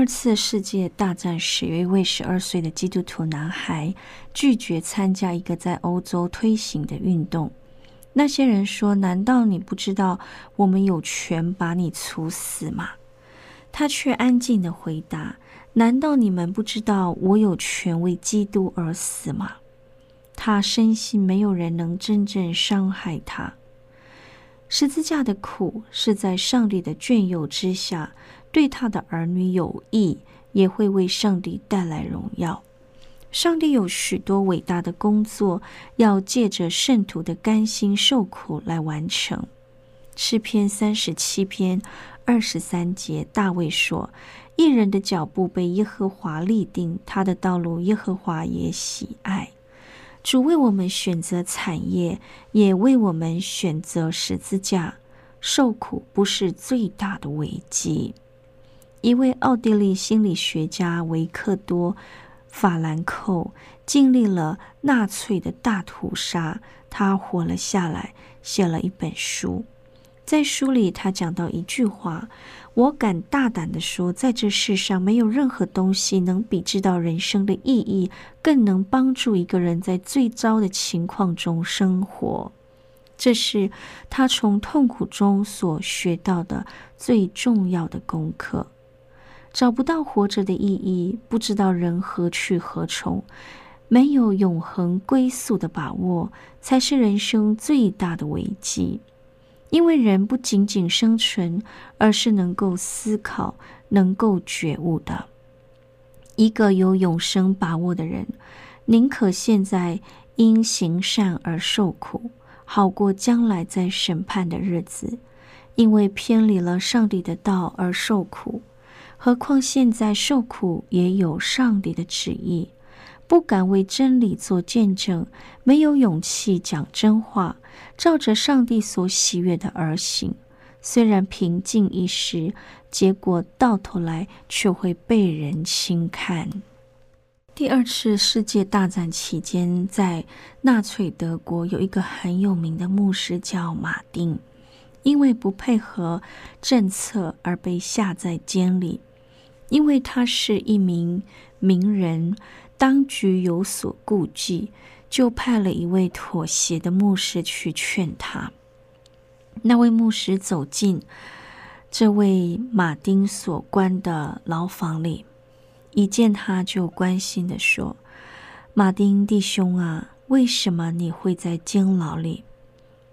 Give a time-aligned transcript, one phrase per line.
[0.00, 3.94] 二次世界大战时，一位十二岁的基督徒男孩
[4.32, 7.52] 拒绝参加一个在欧洲推行的运动。
[8.14, 10.18] 那些人说：“难道你不知道
[10.56, 12.92] 我们有权把你处死吗？”
[13.70, 15.36] 他却安静的回答
[15.74, 19.56] ：“难道你们不知道我有权为基督而死吗？”
[20.34, 23.52] 他深信没有人能真正伤害他。
[24.72, 28.14] 十字架的苦是在上帝的眷佑之下。
[28.52, 30.18] 对他的儿女有益，
[30.52, 32.62] 也会为上帝带来荣耀。
[33.30, 35.62] 上帝有许多伟大的工作，
[35.96, 39.46] 要借着圣徒的甘心受苦来完成。
[40.16, 41.80] 诗篇三十七篇
[42.24, 44.10] 二十三节，大卫说
[44.56, 49.50] ：“一人的脚步被耶和华立定，他的道路耶和华也喜爱。”
[50.22, 52.20] 主为我们选择产业，
[52.52, 54.96] 也为我们选择十字架。
[55.40, 58.14] 受苦不是最大的危机。
[59.00, 61.94] 一位奥地利心理学家维克多·
[62.48, 63.50] 法兰克
[63.86, 68.12] 经历了纳粹的大屠杀，他活了下来，
[68.42, 69.64] 写了一本书。
[70.26, 72.28] 在书里，他讲到一句话
[72.74, 78.10] ：“我敢大胆的说，在这世上没有任何东西能比知道人生的意义，
[78.42, 82.52] 更能帮助一个人在最糟的情况中生活。”
[83.18, 83.70] 这是
[84.08, 86.64] 他从痛苦中所学到的
[86.96, 88.66] 最重要的功课。
[89.52, 93.22] 找不到活着的意义，不知道人何去何从，
[93.88, 96.30] 没有永恒归宿的把握，
[96.60, 99.00] 才是人生最大的危机。
[99.70, 101.62] 因为人不仅仅生存，
[101.98, 103.54] 而是能够思考、
[103.90, 105.26] 能够觉悟的。
[106.36, 108.26] 一个有永生把握的人，
[108.86, 110.00] 宁可现在
[110.36, 112.30] 因行善而受苦，
[112.64, 115.18] 好过将来在审判的日子，
[115.74, 118.62] 因为偏离了上帝的道而受苦。
[119.22, 122.70] 何况现在受苦也有上帝的旨意，
[123.28, 125.26] 不敢为真理做见证，
[125.62, 127.54] 没有勇气讲真话，
[127.98, 130.34] 照着上帝所喜悦的而行。
[130.80, 132.54] 虽然平静一时，
[132.90, 136.48] 结果到头来却会被人轻看。
[137.54, 140.24] 第二次世界大战期间，在
[140.62, 144.38] 纳粹德国有一个很有名的牧师叫马丁，
[145.02, 146.22] 因为不配合
[146.62, 148.98] 政策而被下在监里。
[149.70, 151.22] 因为他是一名
[151.58, 152.36] 名人，
[152.76, 154.70] 当局有所顾忌，
[155.08, 158.52] 就派了一位妥协的牧师去劝他。
[159.62, 161.00] 那位牧师走进
[161.90, 165.24] 这位马丁所关的牢房里，
[165.92, 167.96] 一见他就关心的说
[168.74, 172.44] ：“马丁弟兄啊，为什么你会在监牢里？”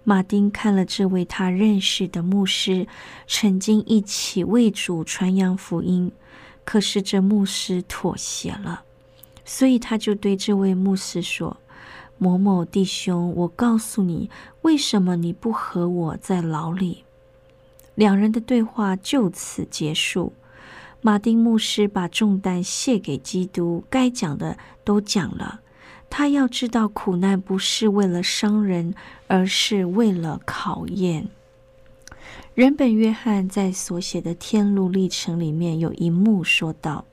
[0.04, 2.86] 马丁看了这位他认识的牧师，
[3.26, 6.10] 曾经一起为主传扬福音。
[6.68, 8.82] 可是这牧师妥协了，
[9.42, 11.56] 所以他就对这位牧师说
[12.18, 14.28] ：“某某弟兄，我告诉你，
[14.60, 17.04] 为什么你不和我在牢里？”
[17.96, 20.34] 两人的对话就此结束。
[21.00, 25.62] 马丁牧师把重担卸给基督，该讲的都讲了。
[26.10, 28.94] 他要知道，苦难不是为了伤人，
[29.26, 31.30] 而是为了考验。
[32.58, 37.04] 人本约翰在所写的天路历程里面有一幕说道：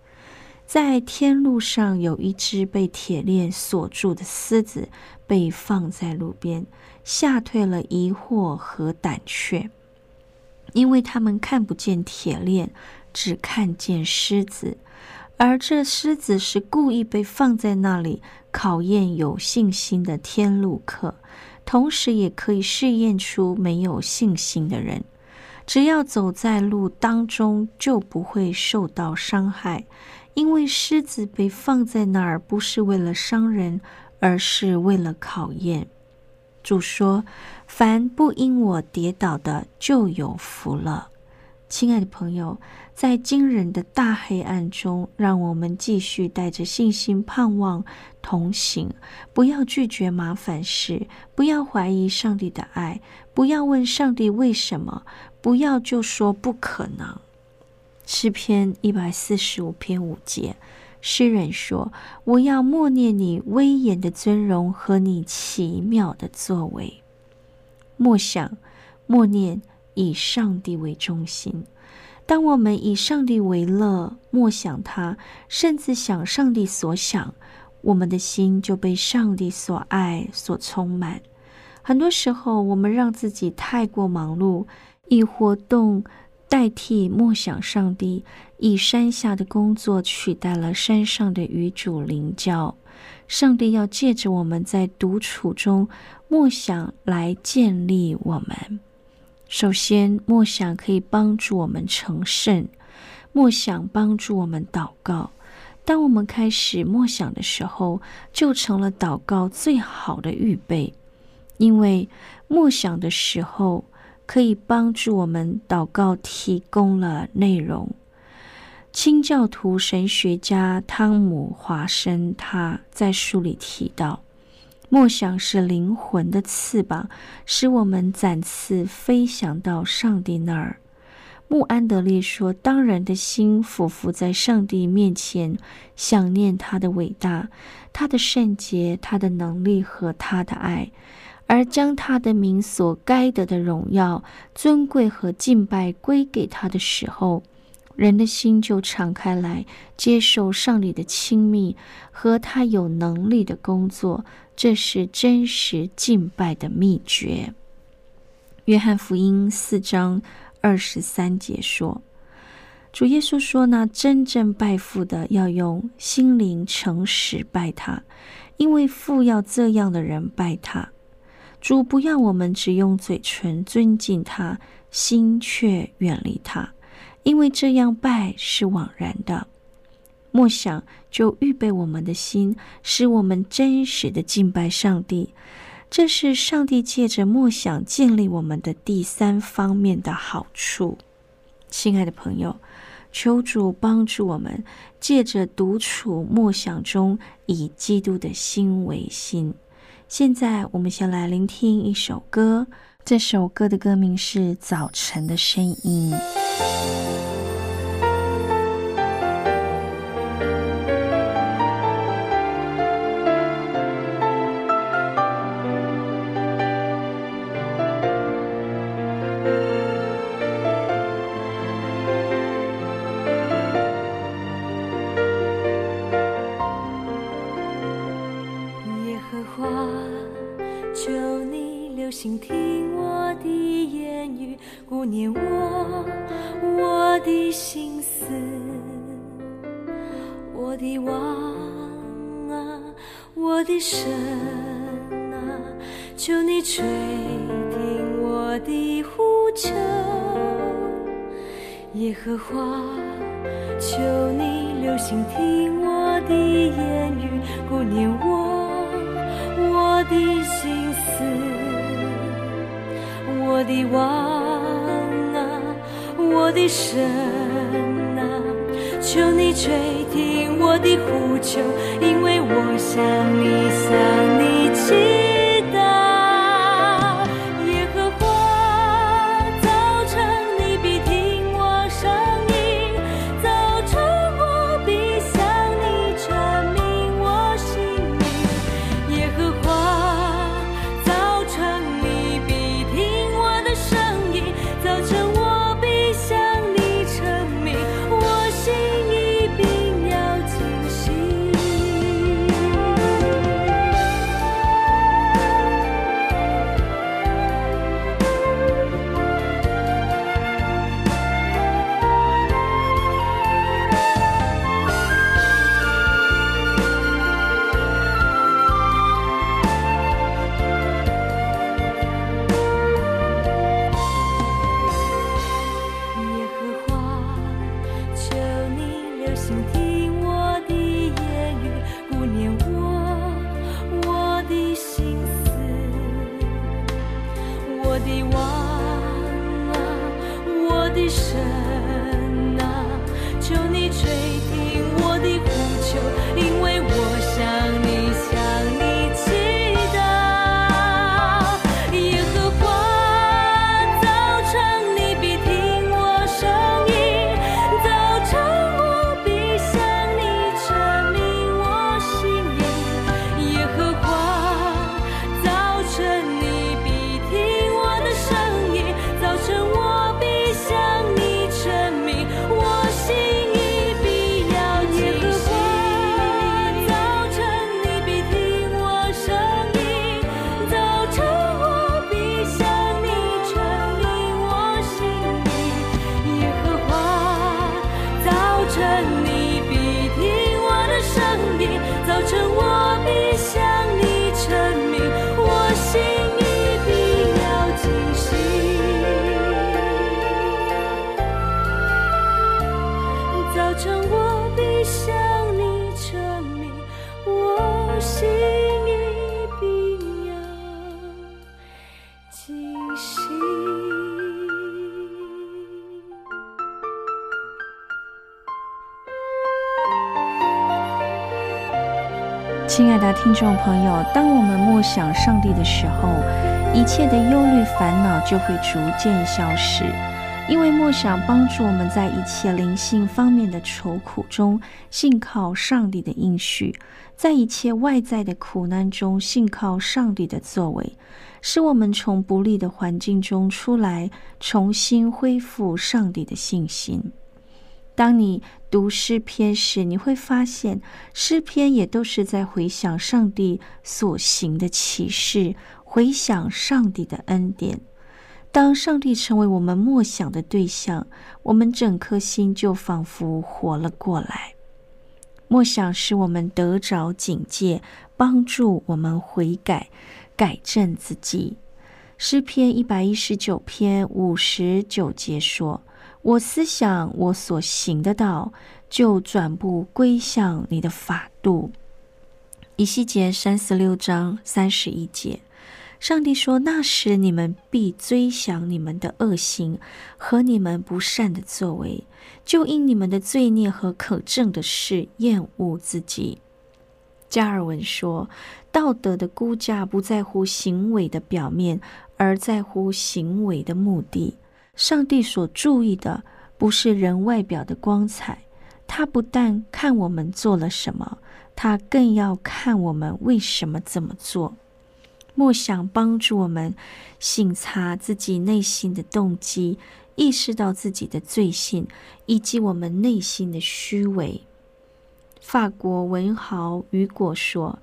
[0.65, 4.89] 在天路上有一只被铁链锁住的狮子
[5.27, 6.65] 被放在路边，
[7.03, 9.69] 吓退了疑惑和胆怯，
[10.73, 12.71] 因为他们看不见铁链，
[13.13, 14.79] 只看见狮子，
[15.37, 18.19] 而这狮子是故意被放在那里，
[18.49, 21.13] 考验有信心的天路客，
[21.63, 25.03] 同时也可以试验出没有信心的人。
[25.65, 29.85] 只要走在路当中，就不会受到伤害，
[30.33, 33.81] 因为狮子被放在那儿，不是为了伤人，
[34.19, 35.87] 而是为了考验。
[36.61, 37.23] 主说
[37.67, 41.09] ：“凡不因我跌倒的，就有福了。”
[41.67, 42.59] 亲爱的朋友，
[42.93, 47.83] 在惊人的大黑暗中，让我们继续带着信心、盼望
[48.21, 48.89] 同行，
[49.33, 53.01] 不要拒绝麻烦事，不要怀疑上帝的爱，
[53.33, 55.03] 不要问上帝为什么。
[55.45, 57.19] 不要就说不可能。
[58.03, 60.55] 诗篇一百四十五篇五节，
[61.01, 61.93] 诗人说
[62.25, 67.03] ：“我要默念你威严的尊荣和你奇妙的作为。”
[67.95, 68.57] 默想、
[69.05, 69.61] 默念
[69.93, 71.63] 以上帝为中心。
[72.25, 75.15] 当我们以上帝为乐，默想他，
[75.47, 77.35] 甚至想上帝所想，
[77.81, 81.21] 我们的心就被上帝所爱所充满。
[81.83, 84.65] 很多时候，我们让自己太过忙碌。
[85.07, 86.03] 以活动
[86.49, 88.23] 代替默想上帝，
[88.57, 92.75] 以山下的工作取代了山上的与主灵交。
[93.27, 95.87] 上帝要借着我们在独处中
[96.27, 98.79] 默想来建立我们。
[99.47, 102.67] 首先，默想可以帮助我们成圣，
[103.31, 105.31] 默想帮助我们祷告。
[105.83, 108.01] 当我们开始默想的时候，
[108.33, 110.93] 就成了祷告最好的预备，
[111.57, 112.09] 因为
[112.47, 113.85] 默想的时候。
[114.25, 117.89] 可以帮助我们祷告，提供了内容。
[118.91, 124.21] 清教徒神学家汤姆·华生他在书里提到，
[124.89, 127.09] 默想是灵魂的翅膀，
[127.45, 130.77] 使我们展翅飞翔到上帝那儿。
[131.47, 135.55] 穆安德烈说：“当人的心俯伏在上帝面前，
[135.95, 137.49] 想念他的伟大、
[137.93, 140.89] 他的圣洁、他的能力和他的爱。”
[141.47, 147.43] 而将他的名所该得的荣耀、尊贵和敬拜归给他的时候，
[147.95, 149.65] 人的心就敞开来，
[149.95, 151.75] 接受上帝的亲密
[152.11, 154.25] 和他有能力的工作。
[154.55, 157.53] 这是真实敬拜的秘诀。
[158.65, 160.21] 约翰福音四章
[160.61, 162.01] 二十三节说
[162.91, 168.01] ：“主耶稣说呢，真正拜父的要用心灵诚实拜他，
[168.57, 170.89] 因为父要这样的人拜他。”
[171.65, 174.59] 主不要我们只用嘴唇尊敬他，
[174.91, 176.71] 心却远离他，
[177.23, 179.47] 因为这样拜是枉然的。
[180.29, 185.33] 默想就预备我们的心，使我们真实的敬拜上帝。
[185.89, 190.99] 这是上帝借着默想建立我们的第三方面的好处。
[191.71, 192.55] 亲爱的朋友，
[193.11, 194.63] 求主帮助我们，
[194.99, 199.51] 借着独处默想中，以基督的心为心。
[200.07, 202.67] 现在，我们先来聆听一首歌。
[203.03, 206.13] 这首歌的歌名是《早晨的声音》。
[252.25, 252.55] 荷花，
[253.79, 253.99] 求
[254.31, 257.39] 你留心听我的言语，
[257.69, 258.81] 顾念我
[259.59, 261.23] 我的心思，
[263.45, 264.01] 我的王
[265.35, 265.37] 啊，
[266.17, 266.99] 我的神
[268.17, 268.25] 啊，
[268.99, 269.71] 求你垂
[270.11, 271.61] 听我的呼求，
[272.01, 273.05] 因为我想
[273.37, 273.93] 你，想
[274.41, 275.34] 你亲。
[422.67, 426.09] 亲爱的听众朋友，当我们默想上帝的时候，
[426.73, 429.85] 一切的忧虑烦恼就会逐渐消失，
[430.49, 436.73] 因为默想帮助我们在一切灵性方面的愁苦中，信靠上帝的应许；
[437.15, 440.97] 在一切外在的苦难中，信靠上帝的作为，
[441.41, 447.11] 使我们从不利的环境中出来，重新恢复上帝的信心。
[447.95, 450.81] 当你读诗篇时，你会发现
[451.13, 457.79] 诗篇也都是在回想上帝所行的启示，回想上帝的恩典。
[458.51, 461.07] 当上帝成为我们默想的对象，
[461.43, 464.55] 我们整颗心就仿佛活了过来。
[465.47, 467.81] 默想使我们得着警戒，
[468.17, 469.89] 帮助我们悔改、
[470.35, 471.57] 改正自己。
[472.17, 475.84] 诗篇一百一十九篇五十九节说。
[476.25, 478.51] 我思想我所行的道，
[478.89, 481.69] 就转步归向你的法度。
[482.77, 485.41] 以西结三十六章三十一节，
[485.99, 489.77] 上帝说：“那时你们必追想你们的恶行
[490.17, 492.03] 和你们不善的作为，
[492.43, 496.39] 就因你们的罪孽和可证的事厌恶自己。”
[497.29, 498.27] 加尔文说
[498.73, 501.79] ：“道德的估价不在乎行为的表面，
[502.17, 504.35] 而在乎行为的目的。”
[504.75, 506.23] 上帝所注意的
[506.57, 508.43] 不是人外表的光彩，
[508.85, 511.17] 他不但看我们做了什么，
[511.55, 514.55] 他更要看我们为什么这么做。
[515.33, 516.73] 莫想帮助我们
[517.19, 519.77] 省察自己内心的动机，
[520.15, 521.87] 意识到自己的罪性
[522.25, 524.41] 以及我们内心的虚伪。
[525.41, 527.79] 法国文豪雨果说：“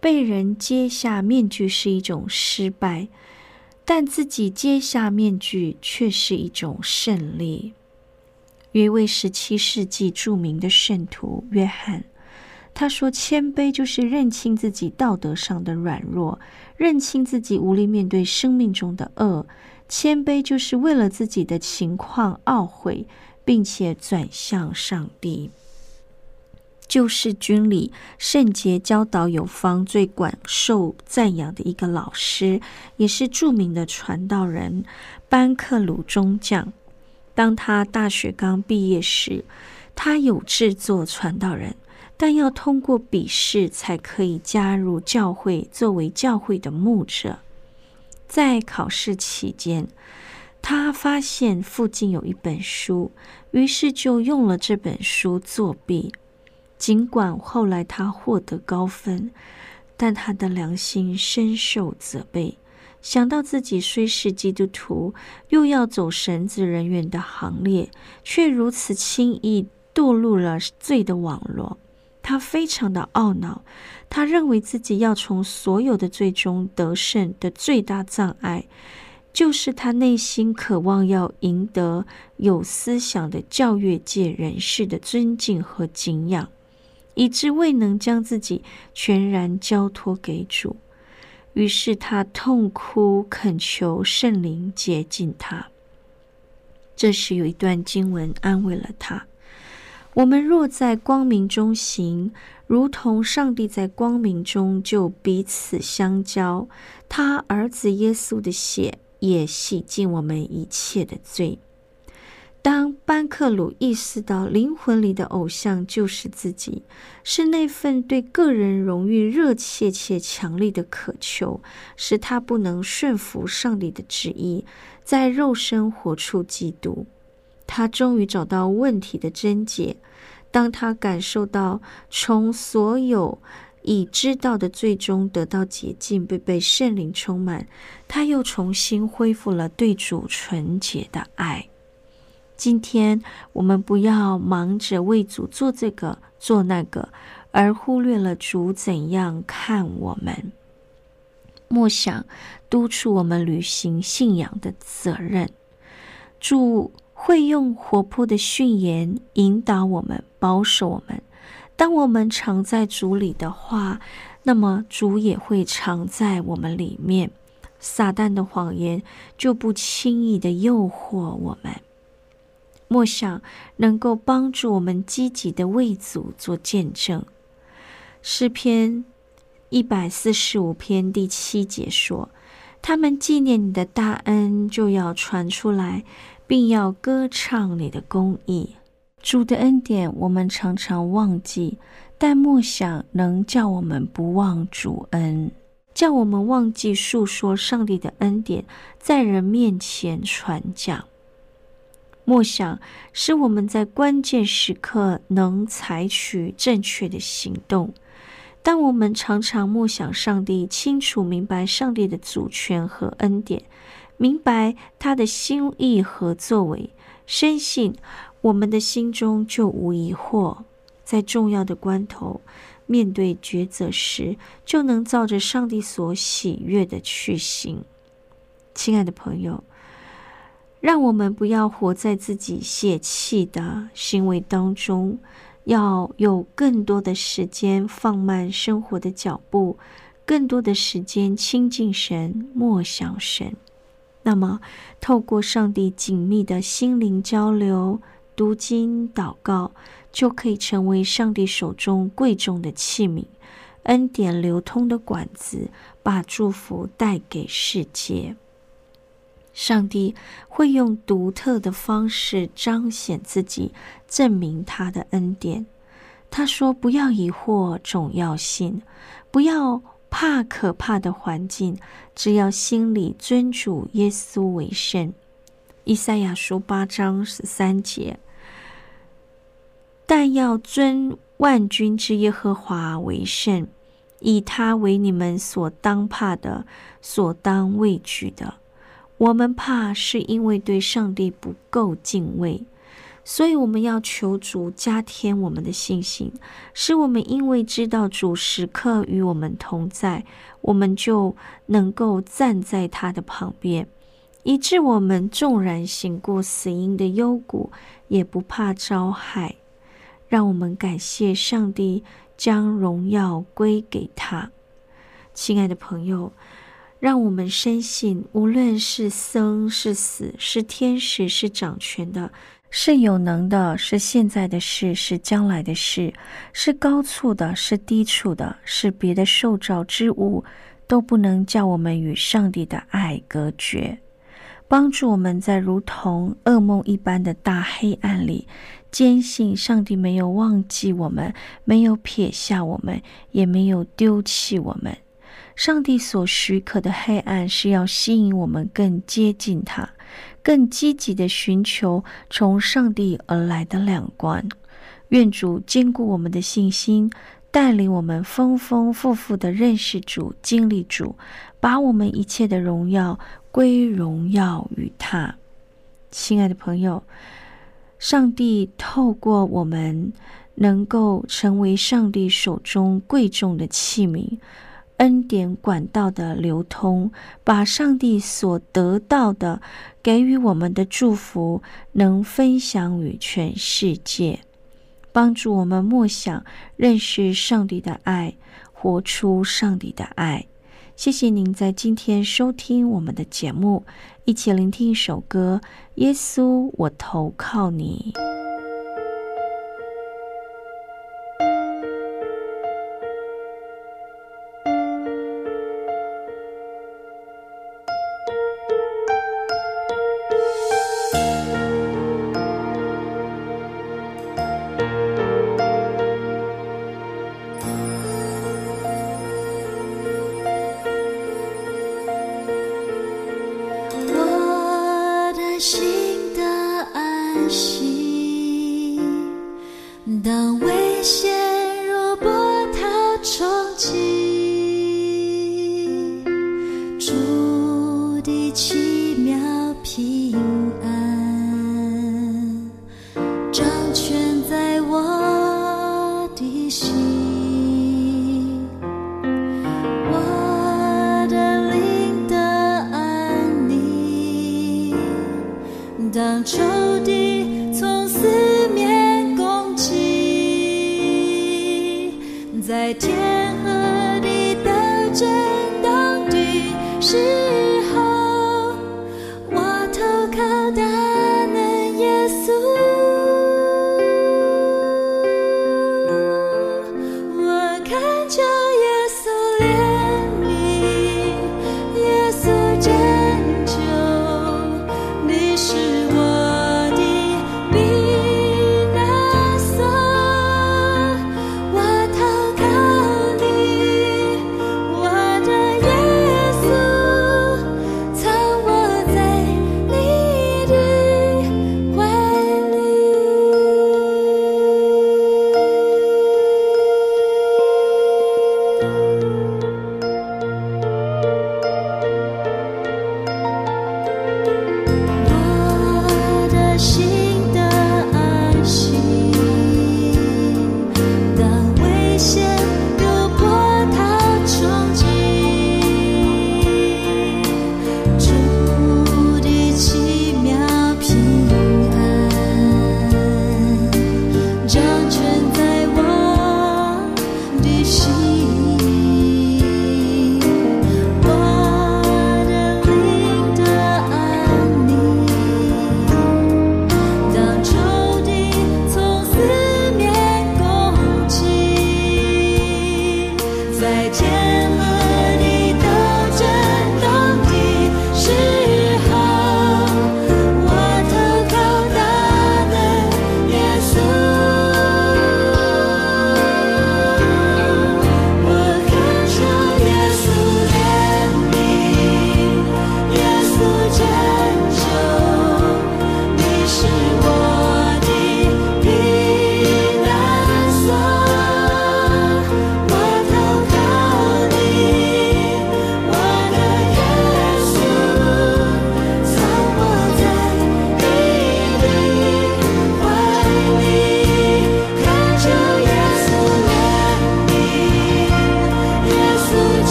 [0.00, 3.08] 被人揭下面具是一种失败。”
[3.90, 7.72] 但自己揭下面具却是一种胜利。
[8.72, 12.04] 一位十七世纪著名的圣徒约翰，
[12.74, 16.38] 他说：“谦卑就是认清自己道德上的软弱，
[16.76, 19.46] 认清自己无力面对生命中的恶。
[19.88, 23.06] 谦卑就是为了自己的情况懊悔，
[23.42, 25.50] 并且转向上帝。”
[26.88, 32.60] 救世军里圣洁教导有方、最广受赞扬的一个老师，
[32.96, 34.84] 也是著名的传道人
[35.28, 36.72] 班克鲁中将。
[37.34, 39.44] 当他大学刚毕业时，
[39.94, 41.76] 他有志做传道人，
[42.16, 47.38] 但要通过笔试才可以加入教会，作为教会的牧者。
[48.26, 49.86] 在考试期间，
[50.62, 53.12] 他发现附近有一本书，
[53.50, 56.12] 于是就用了这本书作弊。
[56.78, 59.30] 尽管后来他获得高分，
[59.96, 62.56] 但他的良心深受责备。
[63.02, 65.14] 想到自己虽是基督徒，
[65.50, 67.90] 又要走神子人员的行列，
[68.24, 71.78] 却如此轻易堕入了罪的网络，
[72.22, 73.62] 他非常的懊恼。
[74.10, 78.66] 他认为自己要从所有的罪中得胜的最大障碍，
[79.32, 82.04] 就是他内心渴望要赢得
[82.38, 86.48] 有思想的教育界人士的尊敬和敬仰。
[87.18, 88.62] 以致未能将自己
[88.94, 90.76] 全然交托给主，
[91.54, 95.66] 于是他痛哭恳求圣灵接近他。
[96.94, 99.26] 这时有一段经文安慰了他：
[100.14, 102.30] 我们若在光明中行，
[102.68, 106.68] 如同上帝在光明中，就彼此相交。
[107.08, 111.58] 他儿子耶稣的血也洗净我们一切的罪。
[112.60, 116.82] 当班克鲁意识到灵魂里的偶像就是自己，
[117.22, 121.62] 是那份对个人荣誉热切且强烈的渴求，
[121.96, 124.64] 使他不能顺服上帝的旨意，
[125.02, 127.06] 在肉身活出基督。
[127.66, 129.96] 他终于找到问题的症结。
[130.50, 133.38] 当他感受到从所有
[133.82, 137.66] 已知道的最终得到洁净，被被圣灵充满，
[138.08, 141.68] 他又重新恢复了对主纯洁的爱。
[142.58, 143.22] 今天
[143.52, 147.08] 我们不要忙着为主做这个做那个，
[147.52, 150.52] 而忽略了主怎样看我们。
[151.68, 152.26] 默想
[152.68, 155.48] 督促我们履行信仰的责任。
[156.40, 161.22] 主会用活泼的训言引导我们，保守我们。
[161.76, 164.00] 当我们常在主里的话，
[164.42, 167.30] 那么主也会常在我们里面。
[167.78, 169.00] 撒旦的谎言
[169.36, 171.72] 就不轻易的诱惑我们。
[172.88, 173.40] 默想
[173.76, 177.24] 能够帮助我们积极的为主做见证。
[178.20, 179.04] 诗篇
[179.68, 182.30] 一百四十五篇第七节说
[182.82, 186.04] ：“他们纪念你的大恩，就要传出来，
[186.46, 188.74] 并要歌唱你的公义。”
[189.20, 191.76] 主的恩典，我们常常忘记，
[192.16, 195.50] 但默想能叫我们不忘主恩，
[195.92, 198.64] 叫我们忘记述说上帝的恩典，
[198.98, 201.07] 在人面前传讲。
[202.28, 202.78] 默想
[203.14, 207.94] 使我们在关键时刻能采取正确的行动。
[208.62, 213.62] 当我们常常默想上帝，清楚明白上帝的主权和恩典，
[214.18, 216.90] 明白他的心意和作为，
[217.24, 217.96] 深信
[218.42, 220.58] 我们的心中就无疑惑。
[221.02, 222.42] 在重要的关头，
[222.84, 224.36] 面对抉择时，
[224.66, 227.82] 就能照着上帝所喜悦的去行。
[228.74, 229.64] 亲爱的朋友。
[230.80, 235.18] 让我们不要活在自己泄气的行为当中，
[235.64, 239.76] 要有更多的时间放慢生活的脚步，
[240.24, 243.54] 更多的时间亲近神、默想神。
[244.22, 244.60] 那么，
[245.00, 248.00] 透过上帝紧密的心灵交流、
[248.36, 249.72] 读经、祷告，
[250.12, 253.24] 就可以成为上帝手中贵重的器皿，
[253.84, 255.70] 恩典流通的管子，
[256.02, 258.36] 把祝福带给世界。
[259.58, 260.14] 上帝
[260.48, 263.74] 会用独特的方式彰显自己，
[264.06, 265.66] 证明他的恩典。
[266.30, 268.80] 他说：“不要疑惑，总要信；
[269.32, 271.76] 不要怕可怕的环境，
[272.14, 275.12] 只要心里尊主耶稣为圣。”
[275.82, 278.20] 以赛亚书八章十三节。
[280.06, 283.66] 但要尊万军之耶和华为圣，
[284.20, 286.64] 以他为你们所当怕的，
[287.02, 288.54] 所当畏惧的。
[289.18, 292.64] 我们怕是因为对上帝不够敬畏，
[293.24, 296.32] 所以我们要求主加添我们的信心，
[296.72, 300.24] 使我们因为知道主时刻与我们同在，
[300.60, 301.34] 我们就
[301.66, 303.88] 能够站在他的旁边，
[304.44, 307.72] 以致我们纵然行过死荫的幽谷，
[308.06, 309.56] 也不怕遭害。
[310.28, 312.04] 让我们感谢上帝，
[312.36, 314.52] 将荣耀归给他。
[315.34, 316.32] 亲爱的朋友。
[317.00, 322.30] 让我们深信，无论是生是死，是天使是掌权的，
[322.70, 326.12] 是有能的，是现在的事，是将来的事，
[326.52, 330.42] 是高处的，是低处的，是别的受造之物，
[330.88, 333.96] 都不能叫我们与上帝的爱隔绝，
[334.66, 338.48] 帮助我们在如同噩梦一般的大黑暗里，
[338.90, 341.32] 坚信上帝没有忘记我们，
[341.64, 344.96] 没有撇下我们，也没有丢弃我们。
[345.58, 349.90] 上帝所许可的黑暗，是要吸引我们更接近他，
[350.40, 354.40] 更积极的寻求从上帝而来的亮光。
[355.08, 357.10] 愿主坚固我们的信心，
[357.50, 361.16] 带领我们丰丰富富的认识主、经历主，
[361.58, 363.18] 把我们一切的荣耀
[363.50, 365.34] 归荣耀于他。
[366.12, 367.02] 亲爱的朋友，
[367.98, 370.12] 上帝透过我们，
[370.54, 374.38] 能够成为上帝手中贵重的器皿。
[374.98, 377.10] 恩典管道的流通，
[377.42, 379.60] 把上帝所得到的
[380.02, 384.40] 给予我们的祝福，能分享与全世界，
[385.12, 386.44] 帮助我们默想
[386.76, 388.34] 认识上帝的爱，
[388.72, 390.46] 活出上帝的爱。
[390.96, 393.84] 谢谢您在今天收听我们的节目，
[394.24, 395.60] 一起聆听一首歌：
[395.94, 398.12] 耶稣，我投靠你。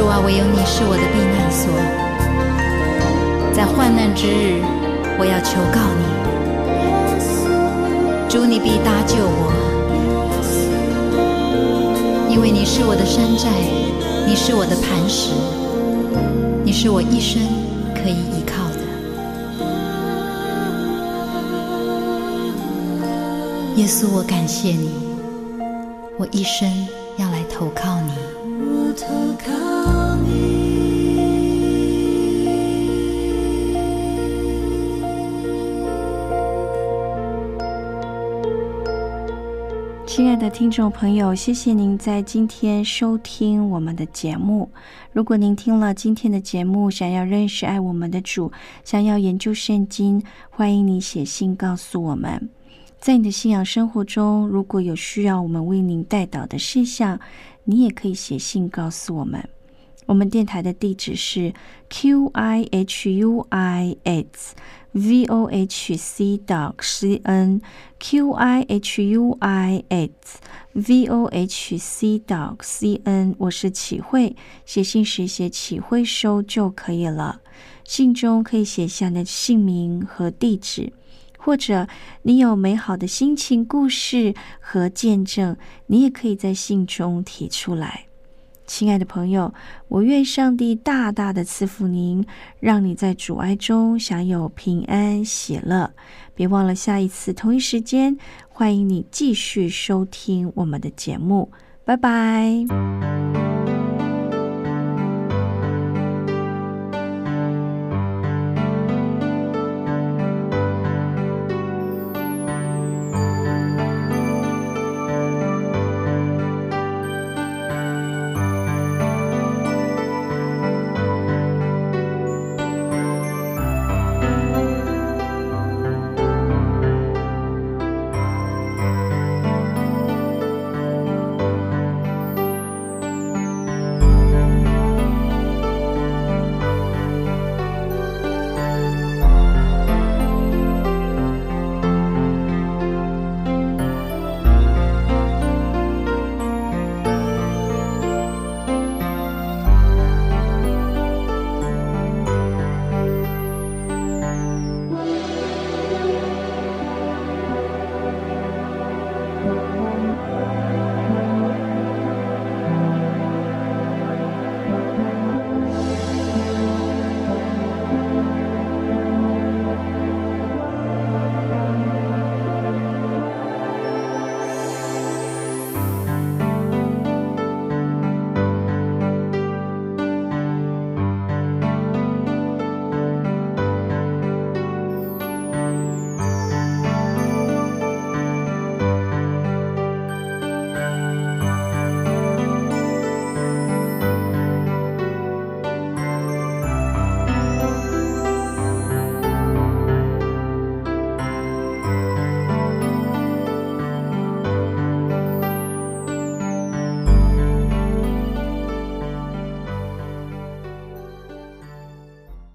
[0.00, 1.68] 主啊，唯有你是我的避难所，
[3.52, 4.62] 在患难之日，
[5.18, 6.04] 我要求告你。
[8.26, 9.52] 主，你必搭救我，
[12.30, 13.50] 因为你是我的山寨，
[14.26, 15.34] 你是我的磐石，
[16.64, 17.42] 你是我一生
[17.94, 18.78] 可以依靠的。
[23.76, 24.88] 耶稣，我感谢你，
[26.16, 28.29] 我一生要来投靠你。
[40.20, 44.70] 亲爱的听众朋友，谢谢您在今天收听我们的节目。
[45.14, 48.52] 如果您听了今天的节目，想要认识爱我们的主，
[48.84, 52.50] 想要研究圣经，欢迎你写信告诉我们。
[52.98, 57.18] 在你的信仰生活中，如果有需要我们为您带导的事项，
[57.64, 59.42] 你也可以写信告诉我们。
[60.04, 61.54] 我们电台的地址是
[61.88, 64.54] q i h u i s
[64.92, 67.60] v o h c dot c n
[68.00, 70.40] q i h u i s
[70.72, 73.34] v o h c dot c n。
[73.38, 74.34] 我是启慧，
[74.66, 77.40] 写信时写启慧收就可以了。
[77.84, 80.92] 信中可以写下你的姓名和地址，
[81.38, 81.86] 或者
[82.22, 88.09] 你有美好的心情故事和见证，你也可以在信中提出来。
[88.72, 89.52] 亲爱的朋友，
[89.88, 92.24] 我愿上帝大大的赐福您，
[92.60, 95.92] 让你在阻碍中享有平安喜乐。
[96.36, 98.16] 别忘了下一次同一时间，
[98.48, 101.50] 欢迎你继续收听我们的节目。
[101.84, 103.49] 拜拜。